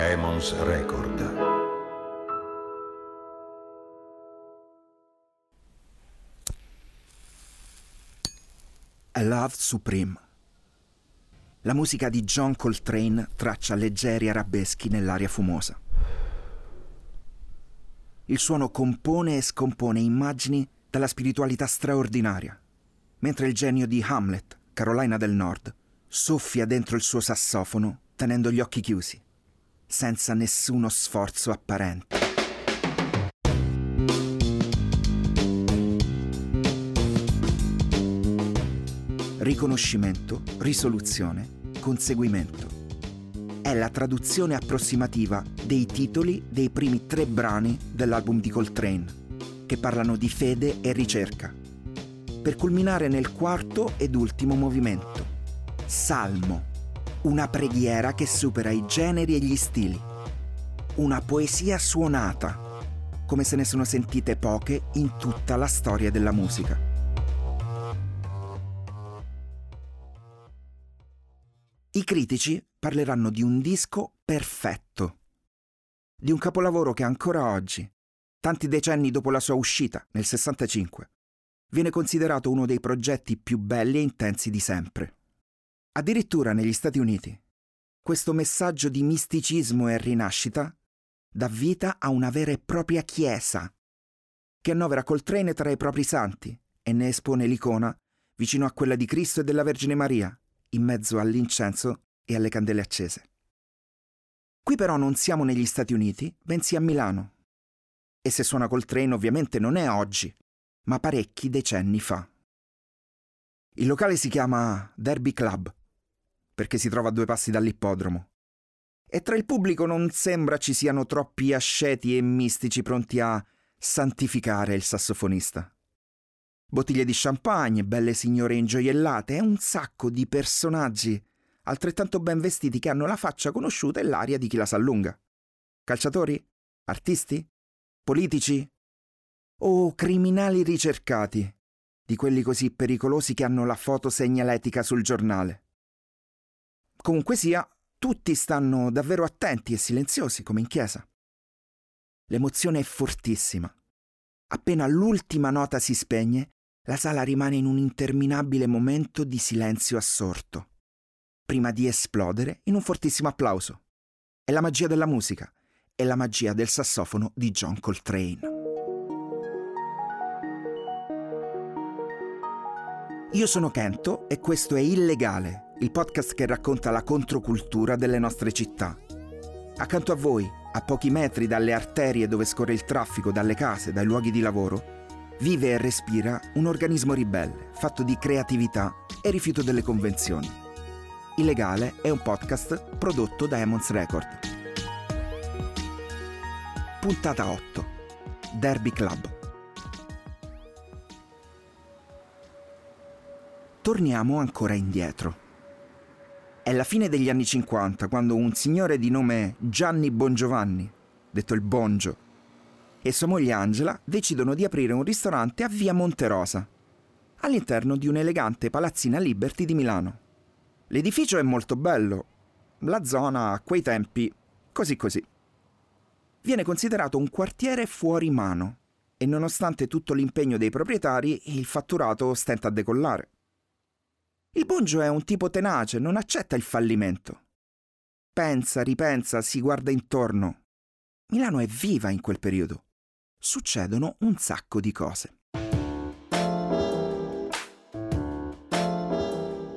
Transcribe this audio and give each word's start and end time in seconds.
Emons 0.00 0.56
Record. 0.62 1.18
Love 9.14 9.54
Supreme. 9.56 10.14
La 11.62 11.74
musica 11.74 12.08
di 12.08 12.22
John 12.22 12.54
Coltrane 12.54 13.26
traccia 13.34 13.74
leggeri 13.74 14.28
arabeschi 14.28 14.88
nell'aria 14.88 15.26
fumosa. 15.26 15.76
Il 18.26 18.38
suono 18.38 18.70
compone 18.70 19.38
e 19.38 19.42
scompone 19.42 19.98
immagini 19.98 20.64
dalla 20.88 21.08
spiritualità 21.08 21.66
straordinaria, 21.66 22.56
mentre 23.18 23.48
il 23.48 23.54
genio 23.54 23.88
di 23.88 24.00
Hamlet, 24.00 24.58
Carolina 24.72 25.16
del 25.16 25.32
Nord, 25.32 25.74
soffia 26.06 26.66
dentro 26.66 26.94
il 26.94 27.02
suo 27.02 27.18
sassofono 27.18 28.02
tenendo 28.14 28.52
gli 28.52 28.60
occhi 28.60 28.80
chiusi, 28.80 29.20
senza 29.88 30.34
nessuno 30.34 30.90
sforzo 30.90 31.50
apparente. 31.50 32.16
Riconoscimento, 39.38 40.42
risoluzione, 40.58 41.48
conseguimento. 41.80 42.66
È 43.62 43.74
la 43.74 43.88
traduzione 43.88 44.54
approssimativa 44.54 45.42
dei 45.64 45.86
titoli 45.86 46.44
dei 46.48 46.68
primi 46.68 47.06
tre 47.06 47.24
brani 47.24 47.78
dell'album 47.90 48.40
di 48.40 48.50
Coltrane, 48.50 49.06
che 49.64 49.78
parlano 49.78 50.16
di 50.16 50.28
fede 50.28 50.80
e 50.82 50.92
ricerca, 50.92 51.52
per 52.42 52.56
culminare 52.56 53.08
nel 53.08 53.32
quarto 53.32 53.94
ed 53.96 54.14
ultimo 54.14 54.54
movimento, 54.54 55.26
Salmo, 55.86 56.67
una 57.22 57.48
preghiera 57.48 58.14
che 58.14 58.26
supera 58.26 58.70
i 58.70 58.86
generi 58.86 59.34
e 59.34 59.38
gli 59.38 59.56
stili, 59.56 60.00
una 60.96 61.20
poesia 61.20 61.78
suonata, 61.78 62.66
come 63.26 63.44
se 63.44 63.56
ne 63.56 63.64
sono 63.64 63.84
sentite 63.84 64.36
poche 64.36 64.82
in 64.94 65.16
tutta 65.18 65.56
la 65.56 65.66
storia 65.66 66.10
della 66.10 66.32
musica. 66.32 66.78
I 71.90 72.04
critici 72.04 72.64
parleranno 72.78 73.30
di 73.30 73.42
un 73.42 73.60
disco 73.60 74.12
perfetto, 74.24 75.18
di 76.16 76.30
un 76.30 76.38
capolavoro 76.38 76.92
che 76.92 77.02
ancora 77.02 77.50
oggi, 77.50 77.90
tanti 78.38 78.68
decenni 78.68 79.10
dopo 79.10 79.32
la 79.32 79.40
sua 79.40 79.54
uscita, 79.54 80.06
nel 80.12 80.24
65, 80.24 81.10
viene 81.70 81.90
considerato 81.90 82.50
uno 82.50 82.64
dei 82.64 82.78
progetti 82.78 83.36
più 83.36 83.58
belli 83.58 83.98
e 83.98 84.02
intensi 84.02 84.50
di 84.50 84.60
sempre. 84.60 85.17
Addirittura 85.98 86.52
negli 86.52 86.72
Stati 86.72 87.00
Uniti, 87.00 87.36
questo 88.00 88.32
messaggio 88.32 88.88
di 88.88 89.02
misticismo 89.02 89.88
e 89.88 89.98
rinascita 89.98 90.72
dà 91.28 91.48
vita 91.48 91.96
a 91.98 92.10
una 92.10 92.30
vera 92.30 92.52
e 92.52 92.58
propria 92.64 93.02
chiesa, 93.02 93.68
che 94.60 94.70
annovera 94.70 95.02
Coltrane 95.02 95.54
tra 95.54 95.72
i 95.72 95.76
propri 95.76 96.04
santi 96.04 96.56
e 96.84 96.92
ne 96.92 97.08
espone 97.08 97.48
l'icona 97.48 97.92
vicino 98.36 98.64
a 98.64 98.70
quella 98.70 98.94
di 98.94 99.06
Cristo 99.06 99.40
e 99.40 99.44
della 99.44 99.64
Vergine 99.64 99.96
Maria, 99.96 100.40
in 100.68 100.84
mezzo 100.84 101.18
all'incenso 101.18 102.02
e 102.24 102.36
alle 102.36 102.48
candele 102.48 102.80
accese. 102.80 103.30
Qui 104.62 104.76
però 104.76 104.96
non 104.96 105.16
siamo 105.16 105.42
negli 105.42 105.66
Stati 105.66 105.94
Uniti, 105.94 106.32
bensì 106.40 106.76
a 106.76 106.80
Milano. 106.80 107.32
E 108.22 108.30
se 108.30 108.44
suona 108.44 108.68
Coltrane 108.68 109.14
ovviamente 109.14 109.58
non 109.58 109.74
è 109.74 109.90
oggi, 109.90 110.32
ma 110.84 111.00
parecchi 111.00 111.50
decenni 111.50 111.98
fa. 111.98 112.30
Il 113.74 113.88
locale 113.88 114.14
si 114.14 114.28
chiama 114.28 114.92
Derby 114.94 115.32
Club, 115.32 115.74
perché 116.58 116.78
si 116.78 116.88
trova 116.88 117.10
a 117.10 117.12
due 117.12 117.24
passi 117.24 117.52
dall'ippodromo. 117.52 118.30
E 119.06 119.22
tra 119.22 119.36
il 119.36 119.44
pubblico 119.44 119.86
non 119.86 120.10
sembra 120.10 120.58
ci 120.58 120.74
siano 120.74 121.06
troppi 121.06 121.54
asceti 121.54 122.16
e 122.16 122.20
mistici 122.20 122.82
pronti 122.82 123.20
a 123.20 123.44
santificare 123.78 124.74
il 124.74 124.82
sassofonista 124.82 125.72
bottiglie 126.70 127.06
di 127.06 127.12
champagne, 127.14 127.82
belle 127.82 128.12
signore 128.12 128.54
ingioiellate 128.54 129.36
e 129.36 129.40
un 129.40 129.56
sacco 129.56 130.10
di 130.10 130.26
personaggi 130.26 131.22
altrettanto 131.62 132.20
ben 132.20 132.40
vestiti 132.40 132.78
che 132.78 132.88
hanno 132.88 133.06
la 133.06 133.16
faccia 133.16 133.52
conosciuta 133.52 134.00
e 134.00 134.02
l'aria 134.02 134.38
di 134.38 134.48
chi 134.48 134.56
la 134.56 134.66
sa 134.66 134.78
lunga. 134.78 135.18
Calciatori? 135.84 136.42
Artisti? 136.84 137.46
Politici? 138.02 138.66
O 139.60 139.94
criminali 139.94 140.62
ricercati, 140.62 141.54
di 142.04 142.16
quelli 142.16 142.40
così 142.40 142.70
pericolosi 142.70 143.34
che 143.34 143.44
hanno 143.44 143.66
la 143.66 143.74
foto 143.74 144.08
segnaletica 144.08 144.82
sul 144.82 145.02
giornale. 145.02 145.64
Comunque 147.00 147.36
sia, 147.36 147.66
tutti 147.96 148.34
stanno 148.34 148.90
davvero 148.90 149.24
attenti 149.24 149.72
e 149.72 149.76
silenziosi, 149.76 150.42
come 150.42 150.60
in 150.60 150.66
chiesa. 150.66 151.06
L'emozione 152.26 152.80
è 152.80 152.82
fortissima. 152.82 153.72
Appena 154.48 154.86
l'ultima 154.86 155.50
nota 155.50 155.78
si 155.78 155.94
spegne, 155.94 156.50
la 156.82 156.96
sala 156.96 157.22
rimane 157.22 157.56
in 157.56 157.66
un 157.66 157.78
interminabile 157.78 158.66
momento 158.66 159.24
di 159.24 159.38
silenzio 159.38 159.96
assorto, 159.96 160.68
prima 161.44 161.70
di 161.70 161.86
esplodere 161.86 162.60
in 162.64 162.74
un 162.74 162.80
fortissimo 162.80 163.28
applauso. 163.28 163.82
È 164.44 164.52
la 164.52 164.60
magia 164.60 164.86
della 164.86 165.06
musica, 165.06 165.52
è 165.94 166.04
la 166.04 166.16
magia 166.16 166.52
del 166.52 166.68
sassofono 166.68 167.32
di 167.34 167.50
John 167.50 167.78
Coltrane. 167.80 168.40
Io 173.32 173.46
sono 173.46 173.70
Kento 173.70 174.26
e 174.28 174.38
questo 174.38 174.74
è 174.74 174.80
Illegale, 174.80 175.67
il 175.80 175.92
podcast 175.92 176.34
che 176.34 176.44
racconta 176.44 176.90
la 176.90 177.04
controcultura 177.04 177.94
delle 177.94 178.18
nostre 178.18 178.50
città. 178.50 178.98
Accanto 179.76 180.10
a 180.10 180.16
voi, 180.16 180.50
a 180.72 180.80
pochi 180.80 181.08
metri 181.08 181.46
dalle 181.46 181.72
arterie 181.72 182.26
dove 182.26 182.44
scorre 182.44 182.72
il 182.72 182.84
traffico, 182.84 183.30
dalle 183.30 183.54
case, 183.54 183.92
dai 183.92 184.04
luoghi 184.04 184.32
di 184.32 184.40
lavoro, 184.40 185.06
vive 185.40 185.70
e 185.70 185.78
respira 185.78 186.40
un 186.54 186.66
organismo 186.66 187.12
ribelle, 187.12 187.68
fatto 187.74 188.02
di 188.02 188.16
creatività 188.18 188.92
e 189.22 189.30
rifiuto 189.30 189.62
delle 189.62 189.82
convenzioni. 189.82 190.50
Illegale 191.36 191.94
è 192.02 192.10
un 192.10 192.20
podcast 192.22 192.96
prodotto 192.96 193.46
da 193.46 193.58
Emons 193.58 193.90
Record. 193.90 194.26
Puntata 197.00 197.46
8. 197.46 197.84
Derby 198.54 198.90
Club. 198.90 199.36
Torniamo 203.80 204.38
ancora 204.38 204.74
indietro. 204.74 205.46
È 206.68 206.72
la 206.74 206.84
fine 206.84 207.08
degli 207.08 207.30
anni 207.30 207.46
50 207.46 208.08
quando 208.08 208.34
un 208.34 208.52
signore 208.52 208.98
di 208.98 209.08
nome 209.08 209.54
Gianni 209.56 210.10
Bongiovanni, 210.10 210.92
detto 211.30 211.54
il 211.54 211.62
Bongio, 211.62 212.16
e 213.00 213.10
sua 213.10 213.26
moglie 213.26 213.52
Angela 213.52 213.98
decidono 214.04 214.54
di 214.54 214.66
aprire 214.66 214.92
un 214.92 215.02
ristorante 215.02 215.64
a 215.64 215.68
via 215.68 215.94
Monterosa, 215.94 216.68
all'interno 217.36 217.96
di 217.96 218.06
un'elegante 218.06 218.68
palazzina 218.68 219.18
Liberty 219.18 219.64
di 219.64 219.72
Milano. 219.72 220.18
L'edificio 220.88 221.38
è 221.38 221.42
molto 221.42 221.74
bello, 221.74 222.26
la 222.80 223.02
zona 223.02 223.52
a 223.52 223.60
quei 223.60 223.80
tempi 223.80 224.30
così 224.70 224.94
così. 224.94 225.24
Viene 226.42 226.64
considerato 226.64 227.16
un 227.16 227.30
quartiere 227.30 227.86
fuori 227.86 228.28
mano 228.28 228.76
e 229.16 229.24
nonostante 229.24 229.86
tutto 229.86 230.12
l'impegno 230.12 230.58
dei 230.58 230.68
proprietari 230.68 231.56
il 231.56 231.64
fatturato 231.64 232.34
stenta 232.34 232.68
a 232.68 232.70
decollare. 232.70 233.28
Il 234.56 234.64
Bongio 234.64 235.00
è 235.00 235.08
un 235.08 235.24
tipo 235.24 235.50
tenace, 235.50 235.98
non 235.98 236.16
accetta 236.16 236.56
il 236.56 236.62
fallimento. 236.62 237.46
Pensa, 238.32 238.82
ripensa, 238.82 239.42
si 239.42 239.60
guarda 239.60 239.90
intorno. 239.90 240.62
Milano 241.32 241.58
è 241.58 241.66
viva 241.66 242.10
in 242.10 242.20
quel 242.20 242.38
periodo 242.38 242.84
succedono 243.38 244.16
un 244.20 244.36
sacco 244.36 244.80
di 244.80 244.90
cose. 244.90 245.36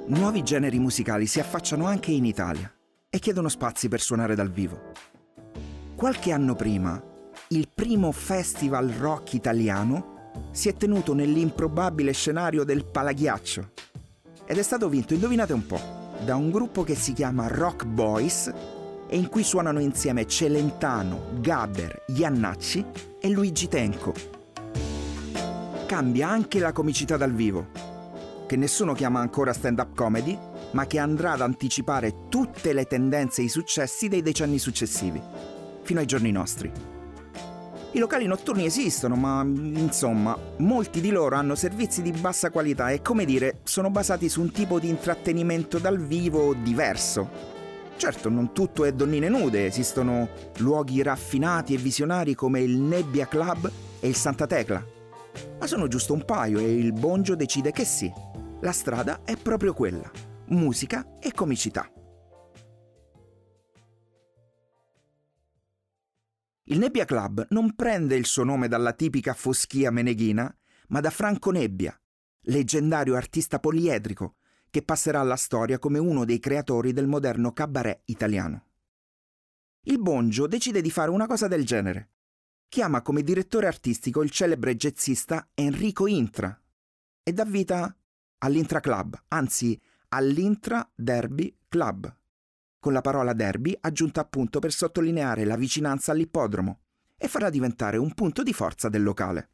Nuovi 0.07 0.43
generi 0.43 0.79
musicali 0.79 1.27
si 1.27 1.39
affacciano 1.39 1.85
anche 1.85 2.11
in 2.11 2.25
Italia 2.25 2.73
e 3.07 3.19
chiedono 3.19 3.49
spazi 3.49 3.87
per 3.87 4.01
suonare 4.01 4.35
dal 4.35 4.51
vivo. 4.51 4.91
Qualche 5.95 6.31
anno 6.31 6.55
prima, 6.55 7.01
il 7.49 7.69
primo 7.73 8.11
festival 8.11 8.89
rock 8.89 9.33
italiano 9.33 10.29
si 10.51 10.69
è 10.69 10.73
tenuto 10.73 11.13
nell'improbabile 11.13 12.13
scenario 12.13 12.63
del 12.63 12.85
Palaghiaccio 12.85 13.71
ed 14.51 14.57
è 14.57 14.63
stato 14.63 14.89
vinto, 14.89 15.13
indovinate 15.13 15.53
un 15.53 15.65
po', 15.65 15.79
da 16.25 16.35
un 16.35 16.51
gruppo 16.51 16.83
che 16.83 16.93
si 16.93 17.13
chiama 17.13 17.47
Rock 17.47 17.85
Boys 17.85 18.51
e 19.07 19.15
in 19.15 19.29
cui 19.29 19.43
suonano 19.43 19.79
insieme 19.79 20.27
Celentano, 20.27 21.27
Gabber, 21.39 22.03
Iannacci 22.07 22.85
e 23.21 23.29
Luigi 23.29 23.69
Tenco. 23.69 24.13
Cambia 25.85 26.27
anche 26.27 26.59
la 26.59 26.73
comicità 26.73 27.15
dal 27.15 27.31
vivo, 27.31 27.67
che 28.45 28.57
nessuno 28.57 28.91
chiama 28.91 29.21
ancora 29.21 29.53
stand-up 29.53 29.95
comedy, 29.95 30.37
ma 30.71 30.85
che 30.85 30.99
andrà 30.99 31.31
ad 31.31 31.41
anticipare 31.41 32.27
tutte 32.27 32.73
le 32.73 32.83
tendenze 32.83 33.39
e 33.39 33.45
i 33.45 33.49
successi 33.49 34.09
dei 34.09 34.21
decenni 34.21 34.59
successivi, 34.59 35.21
fino 35.81 36.01
ai 36.01 36.05
giorni 36.05 36.31
nostri. 36.31 36.69
I 37.93 37.99
locali 37.99 38.25
notturni 38.25 38.65
esistono, 38.65 39.15
ma 39.15 39.41
insomma, 39.43 40.37
molti 40.57 41.01
di 41.01 41.11
loro 41.11 41.35
hanno 41.35 41.55
servizi 41.55 42.01
di 42.01 42.11
bassa 42.11 42.49
qualità 42.49 42.89
e, 42.89 43.01
come 43.01 43.25
dire, 43.25 43.59
sono 43.63 43.89
basati 43.89 44.29
su 44.29 44.41
un 44.41 44.51
tipo 44.51 44.79
di 44.79 44.87
intrattenimento 44.87 45.77
dal 45.77 45.99
vivo 45.99 46.53
diverso, 46.53 47.51
Certo, 48.01 48.29
non 48.29 48.51
tutto 48.51 48.83
è 48.83 48.93
donnine 48.93 49.29
nude, 49.29 49.67
esistono 49.67 50.27
luoghi 50.57 51.03
raffinati 51.03 51.75
e 51.75 51.77
visionari 51.77 52.33
come 52.33 52.59
il 52.59 52.79
Nebbia 52.79 53.27
Club 53.27 53.71
e 53.99 54.07
il 54.07 54.15
Santa 54.15 54.47
Tecla. 54.47 54.83
Ma 55.59 55.67
sono 55.67 55.87
giusto 55.87 56.13
un 56.13 56.25
paio 56.25 56.57
e 56.57 56.75
il 56.75 56.93
Bongio 56.93 57.35
decide 57.35 57.71
che 57.71 57.85
sì, 57.85 58.11
la 58.61 58.71
strada 58.71 59.19
è 59.23 59.35
proprio 59.35 59.75
quella, 59.75 60.09
musica 60.47 61.19
e 61.19 61.31
comicità. 61.31 61.87
Il 66.71 66.79
Nebbia 66.79 67.03
Club 67.03 67.47
non 67.49 67.75
prende 67.75 68.15
il 68.15 68.25
suo 68.25 68.45
nome 68.45 68.69
dalla 68.69 68.93
tipica 68.93 69.33
foschia 69.33 69.91
meneghina, 69.91 70.57
ma 70.87 71.01
da 71.01 71.09
Franco 71.09 71.51
Nebbia, 71.51 71.93
leggendario 72.43 73.17
artista 73.17 73.59
poliedrico 73.59 74.37
che 74.69 74.81
passerà 74.81 75.19
alla 75.19 75.35
storia 75.35 75.79
come 75.79 75.99
uno 75.99 76.23
dei 76.23 76.39
creatori 76.39 76.93
del 76.93 77.07
moderno 77.07 77.51
cabaret 77.51 78.03
italiano. 78.05 78.67
Il 79.81 79.99
Bongio 79.99 80.47
decide 80.47 80.79
di 80.79 80.89
fare 80.89 81.11
una 81.11 81.27
cosa 81.27 81.49
del 81.49 81.65
genere. 81.65 82.11
Chiama 82.69 83.01
come 83.01 83.21
direttore 83.21 83.67
artistico 83.67 84.23
il 84.23 84.31
celebre 84.31 84.77
jazzista 84.77 85.49
Enrico 85.53 86.07
Intra 86.07 86.57
e 87.21 87.33
dà 87.33 87.43
vita 87.43 87.93
all'Intra 88.37 88.79
Club, 88.79 89.21
anzi 89.27 89.77
all'Intra 90.07 90.89
Derby 90.95 91.53
Club, 91.67 92.15
con 92.81 92.93
la 92.93 93.01
parola 93.01 93.33
derby 93.33 93.77
aggiunta 93.79 94.21
appunto 94.21 94.57
per 94.57 94.73
sottolineare 94.73 95.45
la 95.45 95.55
vicinanza 95.55 96.11
all'ippodromo 96.11 96.79
e 97.15 97.27
farà 97.27 97.51
diventare 97.51 97.97
un 97.97 98.11
punto 98.15 98.41
di 98.41 98.51
forza 98.51 98.89
del 98.89 99.03
locale. 99.03 99.49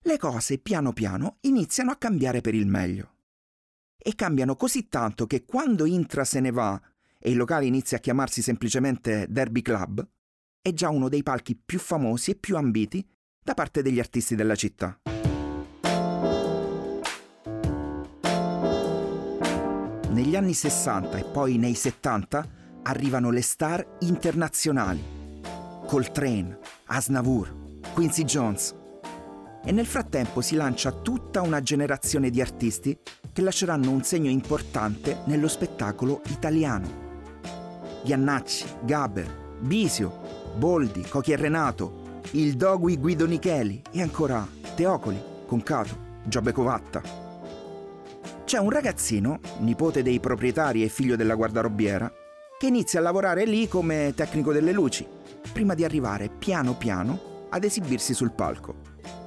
Le 0.00 0.16
cose 0.16 0.58
piano 0.58 0.94
piano 0.94 1.36
iniziano 1.42 1.90
a 1.90 1.96
cambiare 1.96 2.40
per 2.40 2.54
il 2.54 2.66
meglio 2.66 3.10
e 3.98 4.14
cambiano 4.14 4.56
così 4.56 4.88
tanto 4.88 5.26
che 5.26 5.44
quando 5.44 5.84
Intra 5.84 6.24
se 6.24 6.40
ne 6.40 6.50
va 6.50 6.80
e 7.18 7.30
il 7.30 7.36
locale 7.36 7.66
inizia 7.66 7.98
a 7.98 8.00
chiamarsi 8.00 8.40
semplicemente 8.40 9.26
Derby 9.28 9.60
Club, 9.60 10.04
è 10.60 10.72
già 10.72 10.88
uno 10.88 11.10
dei 11.10 11.22
palchi 11.22 11.54
più 11.54 11.78
famosi 11.78 12.30
e 12.30 12.36
più 12.36 12.56
ambiti 12.56 13.06
da 13.40 13.52
parte 13.52 13.82
degli 13.82 13.98
artisti 13.98 14.34
della 14.34 14.56
città. 14.56 14.98
Negli 20.22 20.36
anni 20.36 20.54
60 20.54 21.18
e 21.18 21.24
poi 21.24 21.58
nei 21.58 21.74
70 21.74 22.46
arrivano 22.84 23.30
le 23.30 23.42
star 23.42 23.84
internazionali. 24.02 25.02
Coltrane, 25.84 26.60
Asnavour, 26.84 27.80
Quincy 27.92 28.22
Jones. 28.22 28.72
E 29.64 29.72
nel 29.72 29.84
frattempo 29.84 30.40
si 30.40 30.54
lancia 30.54 30.92
tutta 30.92 31.42
una 31.42 31.60
generazione 31.60 32.30
di 32.30 32.40
artisti 32.40 32.96
che 33.32 33.42
lasceranno 33.42 33.90
un 33.90 34.04
segno 34.04 34.30
importante 34.30 35.22
nello 35.24 35.48
spettacolo 35.48 36.22
italiano. 36.28 37.40
Giannacci, 38.04 38.64
Gaber, 38.84 39.58
Bisio, 39.58 40.54
Boldi, 40.56 41.02
Cochi 41.02 41.32
e 41.32 41.36
Renato, 41.36 42.20
il 42.32 42.54
Dogui 42.54 42.96
Guido 42.96 43.26
Nicheli 43.26 43.82
e 43.90 44.00
ancora 44.00 44.46
Teocoli, 44.76 45.20
Concato, 45.48 45.96
Giobbe 46.22 46.52
Covatta. 46.52 47.21
C'è 48.52 48.58
un 48.58 48.68
ragazzino, 48.68 49.40
nipote 49.60 50.02
dei 50.02 50.20
proprietari 50.20 50.84
e 50.84 50.90
figlio 50.90 51.16
della 51.16 51.36
guardarobiera, 51.36 52.12
che 52.58 52.66
inizia 52.66 53.00
a 53.00 53.02
lavorare 53.02 53.46
lì 53.46 53.66
come 53.66 54.12
tecnico 54.14 54.52
delle 54.52 54.72
luci, 54.72 55.08
prima 55.54 55.72
di 55.72 55.84
arrivare 55.84 56.28
piano 56.28 56.76
piano 56.76 57.46
ad 57.48 57.64
esibirsi 57.64 58.12
sul 58.12 58.32
palco. 58.32 58.74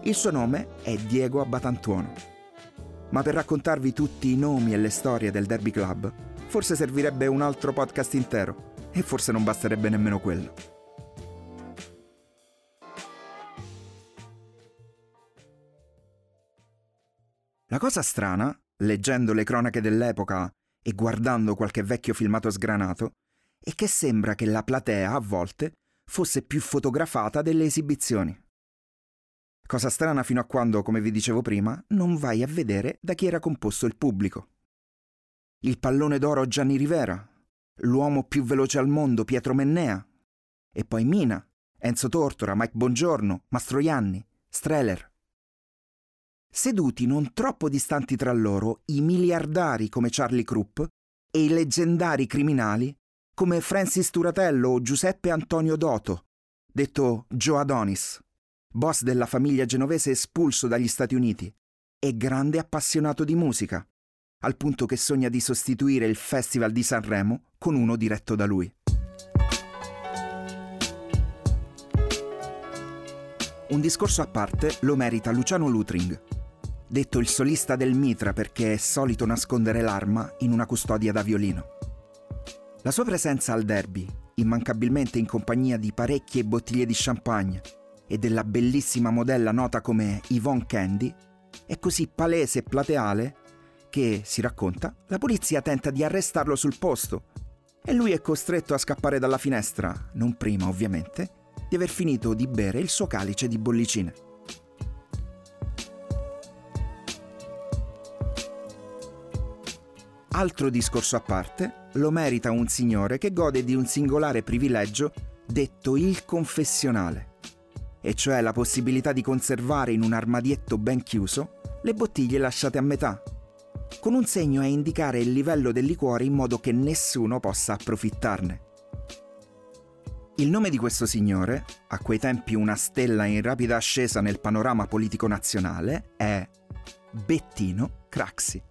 Il 0.04 0.14
suo 0.14 0.30
nome 0.30 0.76
è 0.84 0.96
Diego 0.96 1.42
Abbatantuono 1.42 2.14
ma 3.10 3.24
per 3.24 3.34
raccontarvi 3.34 3.94
tutti 3.94 4.32
i 4.32 4.38
nomi 4.38 4.74
e 4.74 4.78
le 4.78 4.92
storie 4.92 5.32
del 5.32 5.48
Derby 5.48 5.72
Club, 5.72 6.14
forse 6.46 6.76
servirebbe 6.76 7.26
un 7.26 7.42
altro 7.42 7.74
podcast 7.74 8.14
intero, 8.14 8.74
e 8.92 9.02
forse 9.02 9.32
non 9.32 9.44
basterebbe 9.44 9.90
nemmeno 9.90 10.20
quello. 10.20 10.54
La 17.68 17.80
cosa 17.80 18.04
strana, 18.04 18.56
leggendo 18.78 19.34
le 19.34 19.44
cronache 19.44 19.82
dell'epoca 19.82 20.52
e 20.82 20.92
guardando 20.94 21.56
qualche 21.56 21.84
vecchio 21.84 22.14
filmato 22.14 22.50
sgranato, 22.50 23.14
è 23.60 23.74
che 23.74 23.88
sembra 23.88 24.36
che 24.36 24.46
la 24.46 24.64
platea 24.64 25.14
a 25.14 25.20
volte 25.20 25.74
fosse 26.06 26.44
più 26.44 26.62
fotografata 26.62 27.42
delle 27.42 27.66
esibizioni. 27.66 28.40
Cosa 29.66 29.90
strana 29.90 30.22
fino 30.22 30.40
a 30.40 30.46
quando, 30.46 30.84
come 30.84 31.02
vi 31.02 31.10
dicevo 31.10 31.42
prima, 31.42 31.84
non 31.90 32.18
vai 32.18 32.44
a 32.44 32.48
vedere 32.48 33.00
da 33.02 33.16
chi 33.16 33.26
era 33.26 33.40
composto 33.40 33.88
il 33.88 33.96
pubblico. 33.96 34.50
Il 35.62 35.80
pallone 35.80 36.20
d'oro 36.20 36.48
Gianni 36.48 36.78
Rivera, 36.78 37.28
l'uomo 37.80 38.24
più 38.26 38.44
veloce 38.44 38.78
al 38.78 38.88
mondo 38.88 39.26
Pietro 39.26 39.56
Mennea, 39.56 40.06
e 40.72 40.86
poi 40.86 41.04
Mina, 41.04 41.44
Enzo 41.80 42.10
Tortora, 42.10 42.54
Mike 42.56 42.74
Bongiorno, 42.76 43.46
Mastroianni, 43.48 44.24
Streller. 44.48 45.14
Seduti 46.58 47.06
non 47.06 47.34
troppo 47.34 47.68
distanti 47.68 48.16
tra 48.16 48.32
loro 48.32 48.84
i 48.86 49.02
miliardari 49.02 49.90
come 49.90 50.08
Charlie 50.10 50.46
Krupp 50.46 50.80
e 51.30 51.44
i 51.44 51.50
leggendari 51.50 52.28
criminali 52.28 52.96
come 53.34 53.60
Francis 53.60 54.10
Turatello 54.10 54.70
o 54.70 54.82
Giuseppe 54.82 55.32
Antonio 55.32 55.76
Doto, 55.76 56.28
detto 56.72 57.26
Joe 57.28 57.60
Adonis 57.60 58.22
boss 58.72 59.04
della 59.04 59.26
famiglia 59.26 59.66
genovese 59.66 60.12
espulso 60.12 60.68
dagli 60.68 60.88
Stati 60.88 61.14
Uniti, 61.14 61.54
e 62.00 62.16
grande 62.16 62.58
appassionato 62.58 63.26
di 63.26 63.36
musica, 63.36 63.86
al 64.44 64.56
punto 64.56 64.86
che 64.86 64.96
sogna 64.96 65.28
di 65.28 65.42
sostituire 65.42 66.06
il 66.06 66.16
Festival 66.16 66.72
di 66.72 66.84
Sanremo 66.84 67.48
con 67.58 67.76
uno 67.76 67.98
diretto 67.98 68.34
da 68.34 68.46
lui. 68.46 68.74
Un 73.68 73.82
discorso 73.82 74.22
a 74.22 74.28
parte 74.28 74.78
lo 74.82 74.96
merita 74.96 75.32
Luciano 75.32 75.68
Lutring, 75.68 76.35
detto 76.88 77.20
il 77.20 77.28
solista 77.28 77.76
del 77.76 77.94
Mitra 77.94 78.34
perché 78.34 78.74
è 78.74 78.78
solito 78.78 79.26
nascondere 79.26 79.82
l'arma 79.82 80.34
in 80.40 80.52
una 80.52 80.66
custodia 80.66 81.12
da 81.12 81.24
violino. 81.24 81.66
La 82.82 82.92
sua 82.92 83.04
presenza 83.04 83.54
al 83.54 83.64
derby, 83.64 84.08
immancabilmente 84.36 85.18
in 85.18 85.26
compagnia 85.26 85.78
di 85.78 85.92
parecchie 85.94 86.44
bottiglie 86.44 86.86
di 86.86 86.94
champagne, 86.96 87.62
e 88.08 88.18
della 88.18 88.44
bellissima 88.44 89.10
modella 89.10 89.52
nota 89.52 89.82
come 89.82 90.22
Yvonne 90.30 90.66
Candy 90.68 91.14
è 91.66 91.80
così 91.80 92.08
palese 92.08 92.60
e 92.60 92.64
plateale 92.64 93.36
che, 93.90 94.22
si 94.24 94.42
racconta, 94.42 94.94
la 95.08 95.18
polizia 95.18 95.62
tenta 95.62 95.90
di 95.90 96.04
arrestarlo 96.04 96.56
sul 96.56 96.78
posto 96.78 97.24
e 97.84 97.94
lui 97.94 98.12
è 98.12 98.22
costretto 98.22 98.74
a 98.74 98.78
scappare 98.78 99.20
dalla 99.20 99.38
finestra, 99.38 100.10
non 100.14 100.36
prima 100.36 100.68
ovviamente, 100.68 101.30
di 101.70 101.76
aver 101.76 101.90
finito 101.90 102.34
di 102.34 102.48
bere 102.48 102.80
il 102.80 102.90
suo 102.90 103.08
calice 103.08 103.48
di 103.48 103.58
bollicine. 103.58 104.25
Altro 110.38 110.70
discorso 110.70 111.16
a 111.16 111.22
parte 111.22 111.88
lo 111.94 112.12
merita 112.12 112.52
un 112.52 112.68
signore 112.68 113.18
che 113.18 113.32
gode 113.32 113.64
di 113.64 113.74
un 113.74 113.86
singolare 113.86 114.44
privilegio 114.44 115.14
detto 115.48 115.96
il 115.96 116.26
confessionale 116.26 117.36
e 118.02 118.14
cioè 118.16 118.42
la 118.42 118.52
possibilità 118.52 119.14
di 119.14 119.22
conservare 119.22 119.94
in 119.94 120.04
un 120.04 120.12
armadietto 120.12 120.78
ben 120.78 121.04
chiuso 121.04 121.80
le 121.84 121.94
bottiglie 121.94 122.38
lasciate 122.38 122.78
a 122.78 122.82
metà, 122.82 123.24
con 124.02 124.14
un 124.14 124.26
segno 124.26 124.60
a 124.60 124.66
indicare 124.66 125.20
il 125.20 125.32
livello 125.32 125.72
del 125.72 125.86
liquore 125.86 126.26
in 126.26 126.34
modo 126.34 126.60
che 126.60 126.74
nessuno 126.74 127.40
possa 127.40 127.74
approfittarne. 127.74 128.62
Il 130.36 130.50
nome 130.50 130.70
di 130.70 130.78
questo 130.78 131.06
signore, 131.06 131.64
a 131.88 131.98
quei 132.00 132.20
tempi 132.20 132.56
una 132.56 132.76
stella 132.76 133.24
in 133.24 133.42
rapida 133.42 133.78
ascesa 133.78 134.20
nel 134.20 134.42
panorama 134.42 134.86
politico 134.86 135.30
nazionale, 135.30 136.12
è 136.18 136.46
Bettino 137.10 138.08
Craxi. 138.10 138.62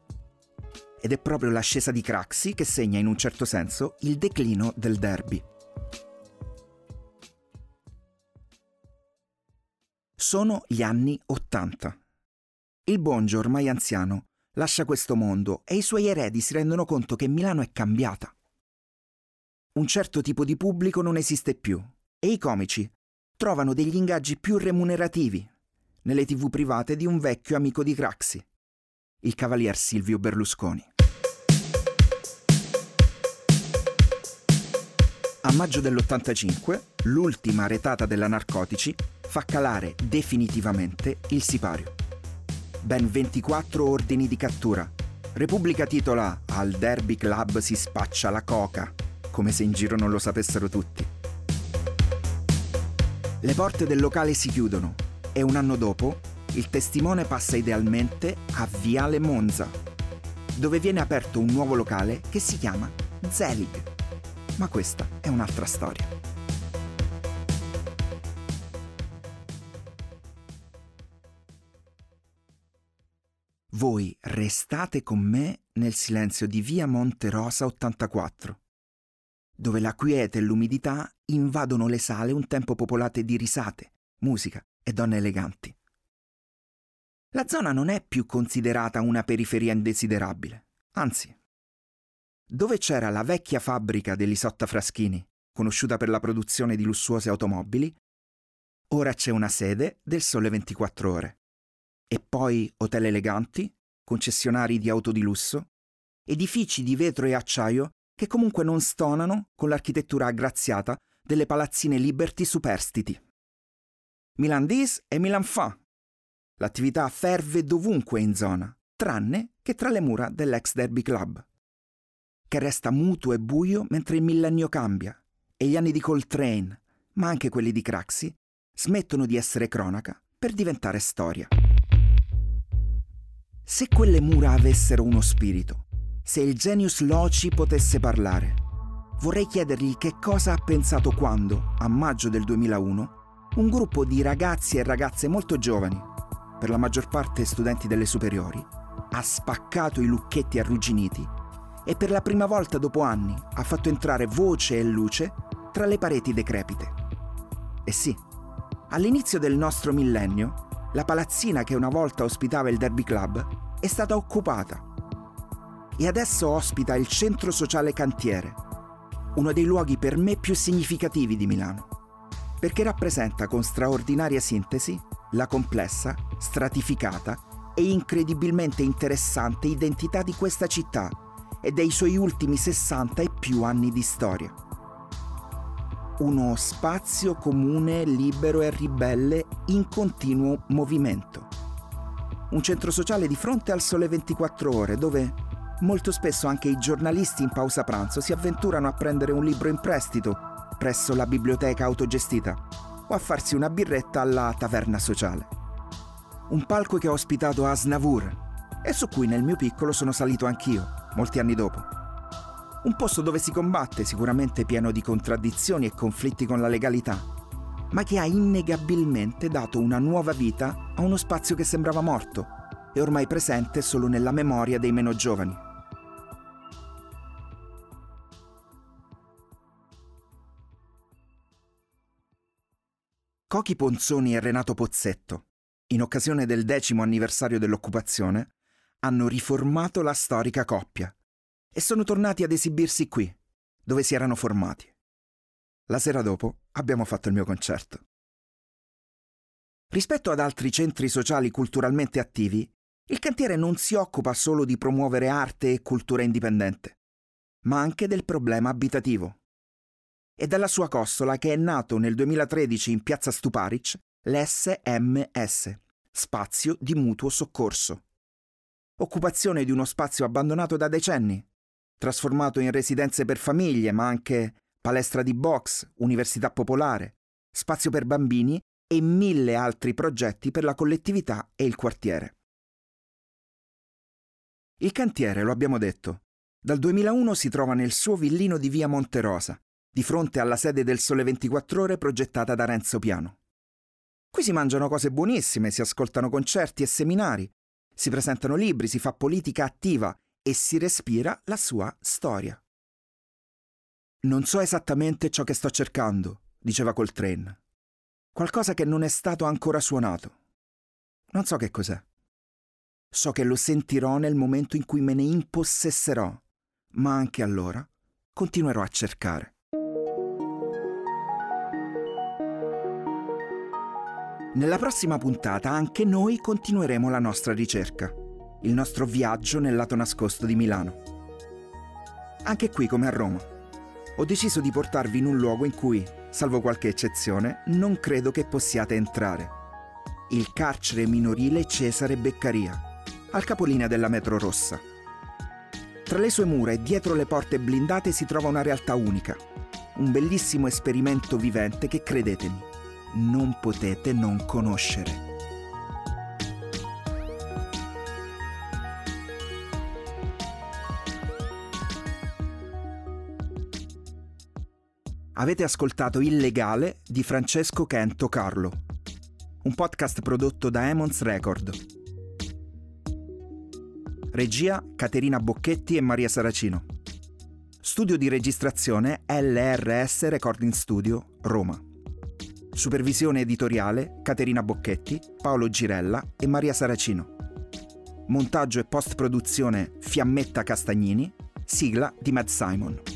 Ed 1.05 1.13
è 1.13 1.19
proprio 1.19 1.51
l'ascesa 1.51 1.91
di 1.91 2.01
Craxi 2.01 2.55
che 2.55 2.65
segna 2.65 2.99
in 2.99 3.05
un 3.05 3.19
certo 3.19 3.45
senso 3.45 3.97
il 4.01 4.17
declino 4.17 4.73
del 4.75 4.97
derby. 4.97 5.39
Sono 10.15 10.63
gli 10.67 10.81
anni 10.81 11.21
Ottanta. 11.27 11.95
Il 12.85 12.99
Bongio, 13.01 13.39
ormai 13.39 13.69
anziano, 13.69 14.29
lascia 14.53 14.87
questo 14.87 15.15
mondo 15.15 15.61
e 15.67 15.75
i 15.77 15.83
suoi 15.83 16.07
eredi 16.07 16.41
si 16.41 16.55
rendono 16.55 16.87
conto 16.87 17.17
che 17.17 17.29
Milano 17.29 17.61
è 17.61 17.71
cambiata. 17.71 18.35
Un 19.73 19.87
certo 19.87 20.23
tipo 20.23 20.43
di 20.43 20.57
pubblico 20.57 21.03
non 21.03 21.19
esiste 21.19 21.55
più 21.55 21.85
e 22.19 22.29
i 22.29 22.39
comici 22.39 22.91
trovano 23.37 23.75
degli 23.75 23.97
ingaggi 23.97 24.39
più 24.39 24.57
remunerativi 24.57 25.47
nelle 26.05 26.25
tv 26.25 26.49
private 26.49 26.97
di 26.97 27.05
un 27.05 27.19
vecchio 27.19 27.57
amico 27.57 27.83
di 27.83 27.95
Craxi, 27.95 28.43
il 29.21 29.35
cavalier 29.35 29.77
Silvio 29.77 30.19
Berlusconi. 30.19 30.93
A 35.47 35.53
maggio 35.53 35.83
dell'85, 35.83 36.81
l'ultima 37.05 37.67
retata 37.67 38.07
della 38.07 38.29
Narcotici 38.29 38.95
fa 39.21 39.43
calare 39.45 39.95
definitivamente 40.03 41.19
il 41.29 41.43
sipario. 41.43 41.95
Ben 42.81 43.11
24 43.11 43.87
ordini 43.87 44.27
di 44.27 44.39
cattura, 44.39 44.91
Repubblica 45.35 45.85
titola 45.85 46.41
Al 46.47 46.71
Derby 46.71 47.17
Club 47.17 47.59
si 47.59 47.77
spaccia 47.77 48.31
la 48.31 48.41
coca, 48.41 48.91
come 49.31 49.53
se 49.53 49.65
in 49.65 49.73
giro 49.73 49.97
non 49.97 50.09
lo 50.09 50.19
sapessero 50.19 50.71
tutti. 50.71 51.07
Le 53.41 53.53
porte 53.53 53.87
del 53.87 54.01
locale 54.01 54.33
si 54.33 54.49
chiudono 54.49 54.95
e 55.35 55.43
un 55.43 55.57
anno 55.57 55.77
dopo 55.77 56.21
il 56.55 56.71
testimone 56.71 57.25
passa 57.25 57.59
idealmente 57.59 58.35
a 58.55 58.67
Viale 58.81 59.19
Monza, 59.19 59.69
dove 60.55 60.79
viene 60.79 61.01
aperto 61.01 61.39
un 61.39 61.49
nuovo 61.51 61.75
locale 61.75 62.23
che 62.31 62.39
si 62.39 62.57
chiama 62.57 62.91
Zelig. 63.29 63.94
Ma 64.57 64.69
questa 64.69 65.09
è 65.21 65.29
un'altra 65.29 65.67
storia. 65.67 66.07
Voi 73.73 74.17
restate 74.21 75.03
con 75.03 75.19
me 75.19 75.63
nel 75.73 75.93
silenzio 75.93 76.47
di 76.47 76.61
via 76.61 76.87
Monte 76.87 77.31
Rosa 77.31 77.67
84, 77.67 78.61
dove 79.57 79.81
la 79.81 79.95
quiete 79.97 80.39
e 80.39 80.43
l'umidità 80.43 81.13
invadono 81.27 81.89
le 81.89 81.99
sale 81.99 82.31
un 82.31 82.47
tempo 82.47 82.77
popolate 82.77 83.25
di 83.25 83.37
risate, 83.37 83.93
musica 84.19 84.65
e 84.85 84.93
donne 84.93 85.17
eleganti. 85.17 85.75
La 87.31 87.49
zona 87.49 87.73
non 87.73 87.89
è 87.89 88.01
più 88.07 88.25
considerata 88.27 89.01
una 89.01 89.25
periferia 89.25 89.73
indesiderabile, 89.73 90.67
anzi. 90.93 91.37
Dove 92.47 92.79
c'era 92.79 93.11
la 93.11 93.23
vecchia 93.23 93.59
fabbrica 93.59 94.15
dell'Isotta 94.15 94.67
Fraschini, 94.67 95.25
conosciuta 95.53 95.97
per 95.97 96.09
la 96.09 96.21
produzione 96.21 96.77
di 96.77 96.85
lussuose 96.85 97.29
automobili, 97.29 97.95
ora 98.89 99.13
c'è 99.15 99.31
una 99.31 99.49
sede 99.49 99.99
del 100.03 100.21
Sole 100.21 100.51
24 100.51 101.13
ore. 101.13 101.39
E 102.07 102.21
poi 102.21 102.73
hotel 102.79 103.07
eleganti, 103.07 103.73
concessionari 104.05 104.79
di 104.79 104.91
auto 104.91 105.11
di 105.11 105.23
lusso, 105.23 105.71
edifici 106.25 106.83
di 106.83 106.95
vetro 106.97 107.27
e 107.27 107.35
acciaio 107.35 107.91
che 108.15 108.27
comunque 108.27 108.63
non 108.63 108.81
stonano 108.81 109.49
con 109.55 109.69
l'architettura 109.69 110.27
aggraziata 110.27 110.97
delle 111.23 111.47
palazzine 111.47 111.99
Liberty 111.99 112.45
superstiti. 112.45 113.19
Milan 114.37 114.67
dis 114.67 115.03
e 115.09 115.19
Milan 115.19 115.43
fa, 115.43 115.77
L'attività 116.59 117.09
ferve 117.09 117.65
dovunque 117.65 118.21
in 118.21 118.35
zona, 118.35 118.73
tranne 118.95 119.55
che 119.61 119.75
tra 119.75 119.91
le 119.91 120.01
mura 120.01 120.29
dell'ex 120.31 120.75
Derby 120.75 121.03
Club, 121.03 121.45
che 122.55 122.61
resta 122.61 122.93
muto 122.93 123.33
e 123.33 123.41
buio 123.41 123.85
mentre 123.89 124.15
il 124.15 124.23
millennio 124.23 124.69
cambia 124.69 125.21
e 125.57 125.67
gli 125.67 125.77
anni 125.77 125.91
di 125.91 125.99
Coltrane, 125.99 126.83
ma 127.15 127.27
anche 127.27 127.49
quelli 127.49 127.73
di 127.73 127.83
Craxi, 127.83 128.33
smettono 128.73 129.27
di 129.27 129.37
essere 129.37 129.67
cronaca 129.67 130.17
per 130.39 130.53
diventare 130.53 131.01
storia. 131.01 131.49
Se 133.65 133.89
quelle 133.89 134.21
mura 134.21 134.53
avessero 134.53 135.03
uno 135.03 135.21
spirito, 135.21 135.87
se 136.23 136.43
il 136.43 136.55
genius 136.55 137.01
loci 137.01 137.49
potesse 137.49 137.99
parlare, 137.99 138.55
vorrei 139.23 139.49
chiedergli 139.49 139.97
che 139.97 140.13
cosa 140.21 140.53
ha 140.53 140.63
pensato 140.65 141.11
quando, 141.11 141.75
a 141.79 141.89
maggio 141.89 142.29
del 142.29 142.45
2001, 142.45 143.11
un 143.57 143.69
gruppo 143.69 144.05
di 144.05 144.23
ragazzi 144.23 144.77
e 144.77 144.85
ragazze 144.85 145.27
molto 145.27 145.59
giovani, 145.59 146.01
per 146.61 146.71
la 146.71 146.77
maggior 146.77 147.09
parte 147.09 147.45
studenti 147.45 147.89
delle 147.89 148.07
superiori, 148.07 148.65
ha 149.11 149.23
spaccato 149.23 150.01
i 150.01 150.07
lucchetti 150.07 150.61
arrugginiti 150.61 151.43
e 151.85 151.97
per 151.97 152.11
la 152.11 152.23
prima 152.23 152.47
volta 152.47 152.79
dopo 152.79 153.03
anni 153.03 153.35
ha 153.55 153.63
fatto 153.63 153.89
entrare 153.89 154.27
voce 154.27 154.79
e 154.79 154.83
luce 154.83 155.33
tra 155.71 155.87
le 155.87 155.99
pareti 155.99 156.33
decrepite. 156.33 156.93
E 157.85 157.93
sì, 157.93 158.17
all'inizio 158.91 159.39
del 159.39 159.57
nostro 159.57 159.93
millennio, 159.93 160.91
la 160.93 161.05
palazzina 161.05 161.63
che 161.65 161.75
una 161.75 161.89
volta 161.89 162.25
ospitava 162.25 162.71
il 162.71 162.79
Derby 162.79 163.03
Club 163.03 163.79
è 163.81 163.87
stata 163.87 164.17
occupata 164.17 164.93
e 165.97 166.07
adesso 166.07 166.49
ospita 166.49 166.95
il 166.95 167.07
centro 167.07 167.51
sociale 167.51 167.93
Cantiere, 167.93 168.55
uno 169.35 169.53
dei 169.53 169.65
luoghi 169.65 169.99
per 169.99 170.17
me 170.17 170.37
più 170.37 170.55
significativi 170.55 171.37
di 171.37 171.47
Milano, 171.47 171.89
perché 172.59 172.83
rappresenta 172.83 173.47
con 173.47 173.63
straordinaria 173.63 174.41
sintesi 174.41 174.99
la 175.33 175.47
complessa, 175.47 176.15
stratificata 176.39 177.73
e 177.75 177.91
incredibilmente 177.91 178.83
interessante 178.83 179.67
identità 179.67 180.23
di 180.23 180.33
questa 180.33 180.69
città 180.69 181.11
e 181.65 181.73
dei 181.73 181.91
suoi 181.91 182.19
ultimi 182.19 182.59
60 182.59 183.23
e 183.23 183.31
più 183.41 183.63
anni 183.63 183.91
di 183.91 184.03
storia. 184.03 184.53
Uno 186.19 186.55
spazio 186.57 187.35
comune, 187.35 188.05
libero 188.05 188.61
e 188.61 188.69
ribelle 188.69 189.47
in 189.69 189.89
continuo 189.89 190.65
movimento. 190.69 191.49
Un 192.51 192.63
centro 192.63 192.91
sociale 192.91 193.27
di 193.27 193.35
fronte 193.35 193.73
al 193.73 193.81
sole 193.81 194.09
24 194.09 194.77
ore 194.77 194.97
dove 194.99 195.33
molto 195.81 196.13
spesso 196.13 196.47
anche 196.49 196.69
i 196.69 196.77
giornalisti 196.77 197.43
in 197.43 197.51
pausa 197.51 197.83
pranzo 197.83 198.21
si 198.21 198.33
avventurano 198.33 198.87
a 198.87 198.93
prendere 198.93 199.33
un 199.33 199.43
libro 199.43 199.69
in 199.69 199.81
prestito 199.81 200.37
presso 200.77 201.15
la 201.15 201.27
biblioteca 201.27 201.87
autogestita 201.87 202.69
o 203.09 203.15
a 203.15 203.19
farsi 203.19 203.55
una 203.55 203.71
birretta 203.71 204.21
alla 204.21 204.55
taverna 204.57 204.99
sociale. 204.99 205.49
Un 206.51 206.67
palco 206.67 206.99
che 206.99 207.09
ha 207.09 207.13
ospitato 207.13 207.67
Asnavour 207.67 208.43
e 208.83 208.93
su 208.93 209.09
cui 209.09 209.27
nel 209.27 209.43
mio 209.43 209.57
piccolo 209.57 209.93
sono 209.93 210.13
salito 210.13 210.45
anch'io, 210.45 211.04
molti 211.15 211.39
anni 211.39 211.55
dopo. 211.55 211.83
Un 212.85 212.97
posto 212.97 213.23
dove 213.23 213.39
si 213.39 213.51
combatte, 213.51 214.05
sicuramente 214.05 214.65
pieno 214.65 214.91
di 214.91 215.01
contraddizioni 215.01 215.87
e 215.87 215.93
conflitti 215.95 216.47
con 216.47 216.61
la 216.61 216.69
legalità, 216.69 217.19
ma 217.93 218.03
che 218.03 218.19
ha 218.19 218.25
innegabilmente 218.25 219.49
dato 219.49 219.79
una 219.79 219.99
nuova 219.99 220.33
vita 220.33 220.93
a 220.95 221.01
uno 221.01 221.17
spazio 221.17 221.55
che 221.55 221.65
sembrava 221.65 222.01
morto 222.01 222.47
e 222.93 223.01
ormai 223.01 223.27
presente 223.27 223.81
solo 223.83 224.07
nella 224.07 224.33
memoria 224.33 224.79
dei 224.79 224.93
meno 224.93 225.15
giovani. 225.15 225.57
Cochi 233.47 233.77
Ponzoni 233.77 234.35
e 234.35 234.41
Renato 234.41 234.75
Pozzetto, 234.75 235.47
in 235.93 236.03
occasione 236.03 236.45
del 236.45 236.65
decimo 236.65 237.03
anniversario 237.03 237.61
dell'occupazione, 237.61 238.57
hanno 239.05 239.29
riformato 239.29 240.01
la 240.01 240.15
storica 240.15 240.65
coppia 240.65 241.15
e 241.71 241.81
sono 241.81 242.05
tornati 242.05 242.43
ad 242.43 242.53
esibirsi 242.53 243.07
qui, 243.07 243.33
dove 243.83 244.03
si 244.03 244.15
erano 244.15 244.35
formati. 244.35 244.91
La 245.89 245.99
sera 245.99 246.23
dopo 246.23 246.61
abbiamo 246.73 247.05
fatto 247.05 247.29
il 247.29 247.35
mio 247.35 247.45
concerto. 247.45 248.07
Rispetto 249.89 250.31
ad 250.31 250.41
altri 250.41 250.73
centri 250.73 251.09
sociali 251.09 251.51
culturalmente 251.51 252.19
attivi, 252.19 252.67
il 253.09 253.19
cantiere 253.19 253.57
non 253.57 253.77
si 253.77 253.95
occupa 253.95 254.33
solo 254.33 254.65
di 254.65 254.79
promuovere 254.79 255.29
arte 255.29 255.73
e 255.73 255.83
cultura 255.83 256.23
indipendente, 256.23 257.01
ma 257.67 257.81
anche 257.81 258.09
del 258.09 258.25
problema 258.25 258.71
abitativo 258.71 259.41
e 260.35 260.47
dalla 260.47 260.67
sua 260.67 260.89
costola 260.89 261.37
che 261.37 261.53
è 261.53 261.57
nato 261.57 261.99
nel 261.99 262.15
2013 262.15 262.91
in 262.91 263.03
piazza 263.03 263.31
Stuparic 263.31 263.99
l'SMS, 264.23 265.79
Spazio 266.11 266.77
di 266.81 266.95
Mutuo 266.95 267.29
Soccorso. 267.29 268.05
Occupazione 268.97 269.65
di 269.65 269.73
uno 269.73 269.85
spazio 269.85 270.25
abbandonato 270.25 270.77
da 270.77 270.87
decenni, 270.87 271.45
trasformato 271.99 272.61
in 272.61 272.71
residenze 272.71 273.25
per 273.25 273.39
famiglie, 273.39 273.91
ma 273.91 274.07
anche 274.07 274.55
palestra 274.81 275.25
di 275.25 275.35
box, 275.35 275.91
università 275.97 276.53
popolare, 276.53 277.17
spazio 277.51 277.91
per 277.91 278.05
bambini 278.05 278.61
e 278.87 279.01
mille 279.01 279.57
altri 279.57 279.95
progetti 279.95 280.53
per 280.53 280.63
la 280.63 280.77
collettività 280.77 281.51
e 281.57 281.65
il 281.65 281.75
quartiere. 281.75 282.37
Il 284.79 284.93
cantiere, 284.93 285.43
lo 285.43 285.51
abbiamo 285.51 285.79
detto, 285.79 286.21
dal 286.61 286.79
2001 286.79 287.35
si 287.35 287.49
trova 287.49 287.75
nel 287.75 287.91
suo 287.91 288.15
villino 288.15 288.59
di 288.59 288.69
via 288.69 288.87
Monterosa, 288.87 289.61
di 289.91 290.05
fronte 290.05 290.39
alla 290.39 290.57
sede 290.57 290.85
del 290.85 291.01
Sole 291.01 291.25
24 291.25 291.83
Ore 291.83 291.99
progettata 291.99 292.55
da 292.55 292.65
Renzo 292.65 293.01
Piano. 293.01 293.39
Qui 294.31 294.43
si 294.43 294.53
mangiano 294.53 294.89
cose 294.89 295.11
buonissime, 295.11 295.73
si 295.73 295.81
ascoltano 295.81 296.29
concerti 296.29 296.85
e 296.85 296.87
seminari, 296.87 297.51
si 297.95 298.11
presentano 298.11 298.57
libri, 298.57 298.89
si 298.89 298.99
fa 298.99 299.13
politica 299.13 299.65
attiva 299.65 300.15
e 300.43 300.53
si 300.53 300.79
respira 300.79 301.41
la 301.45 301.57
sua 301.57 301.95
storia. 302.01 302.59
Non 304.23 304.45
so 304.45 304.61
esattamente 304.61 305.31
ciò 305.31 305.45
che 305.45 305.55
sto 305.55 305.71
cercando, 305.71 306.41
diceva 306.59 306.93
Coltrane. 306.93 307.63
Qualcosa 308.33 308.75
che 308.75 308.85
non 308.85 309.03
è 309.03 309.09
stato 309.09 309.45
ancora 309.45 309.81
suonato. 309.81 310.43
Non 311.33 311.45
so 311.45 311.57
che 311.57 311.71
cos'è. 311.71 312.03
So 313.09 313.33
che 313.33 313.45
lo 313.45 313.55
sentirò 313.55 314.19
nel 314.19 314.35
momento 314.35 314.77
in 314.77 314.85
cui 314.85 315.01
me 315.01 315.15
ne 315.15 315.23
impossesserò, 315.23 316.43
ma 316.95 317.15
anche 317.15 317.43
allora 317.43 317.87
continuerò 318.33 318.83
a 318.83 318.89
cercare. 318.89 319.54
Nella 324.55 324.79
prossima 324.79 325.19
puntata 325.19 325.71
anche 325.71 326.05
noi 326.05 326.37
continueremo 326.37 327.11
la 327.11 327.19
nostra 327.19 327.53
ricerca, 327.53 328.15
il 328.63 328.73
nostro 328.73 329.05
viaggio 329.05 329.59
nel 329.59 329.75
lato 329.75 329.97
nascosto 329.97 330.47
di 330.47 330.55
Milano. 330.55 331.03
Anche 332.45 332.71
qui 332.71 332.87
come 332.87 333.09
a 333.09 333.11
Roma. 333.11 333.41
Ho 334.17 334.25
deciso 334.25 334.61
di 334.61 334.71
portarvi 334.71 335.19
in 335.19 335.27
un 335.27 335.39
luogo 335.39 335.65
in 335.65 335.75
cui, 335.75 336.07
salvo 336.31 336.61
qualche 336.61 336.87
eccezione, 336.87 337.63
non 337.67 337.99
credo 337.99 338.31
che 338.31 338.45
possiate 338.45 338.95
entrare. 338.95 339.51
Il 340.29 340.53
carcere 340.53 341.05
minorile 341.05 341.65
Cesare 341.65 342.17
Beccaria, 342.17 342.81
al 343.33 343.43
capolinea 343.43 343.89
della 343.89 344.09
metro 344.09 344.39
rossa. 344.39 344.79
Tra 346.05 346.19
le 346.19 346.31
sue 346.31 346.45
mura 346.45 346.71
e 346.71 346.81
dietro 346.81 347.15
le 347.15 347.27
porte 347.27 347.59
blindate 347.59 348.13
si 348.13 348.25
trova 348.25 348.51
una 348.51 348.63
realtà 348.63 348.95
unica, 348.95 349.37
un 349.97 350.13
bellissimo 350.13 350.69
esperimento 350.69 351.37
vivente 351.37 351.89
che, 351.89 352.05
credetemi, 352.05 352.73
non 353.15 353.57
potete 353.61 354.13
non 354.13 354.45
conoscere. 354.45 355.33
Avete 365.37 365.65
ascoltato 365.65 366.21
Illegale 366.21 367.01
di 367.05 367.23
Francesco 367.23 367.87
Kento 367.87 368.29
Carlo, 368.29 368.71
un 369.63 369.75
podcast 369.75 370.21
prodotto 370.21 370.71
da 370.71 370.89
Emons 370.89 371.23
Record. 371.23 371.73
Regia 374.31 374.83
Caterina 374.97 375.39
Bocchetti 375.39 375.97
e 375.97 376.01
Maria 376.01 376.29
Saracino. 376.29 376.85
Studio 377.81 378.17
di 378.17 378.29
registrazione 378.29 379.23
LRS 379.27 380.29
Recording 380.29 380.73
Studio, 380.73 381.27
Roma. 381.43 381.94
Supervisione 382.75 383.41
editoriale 383.41 384.19
Caterina 384.23 384.63
Bocchetti, 384.63 385.21
Paolo 385.41 385.69
Girella 385.69 386.21
e 386.37 386.49
Maria 386.49 386.73
Saracino. 386.73 387.37
Montaggio 388.27 388.81
e 388.81 388.85
post-produzione 388.85 389.93
Fiammetta 390.01 390.65
Castagnini, 390.65 391.33
sigla 391.65 392.13
di 392.21 392.33
Matt 392.33 392.49
Simon. 392.49 393.14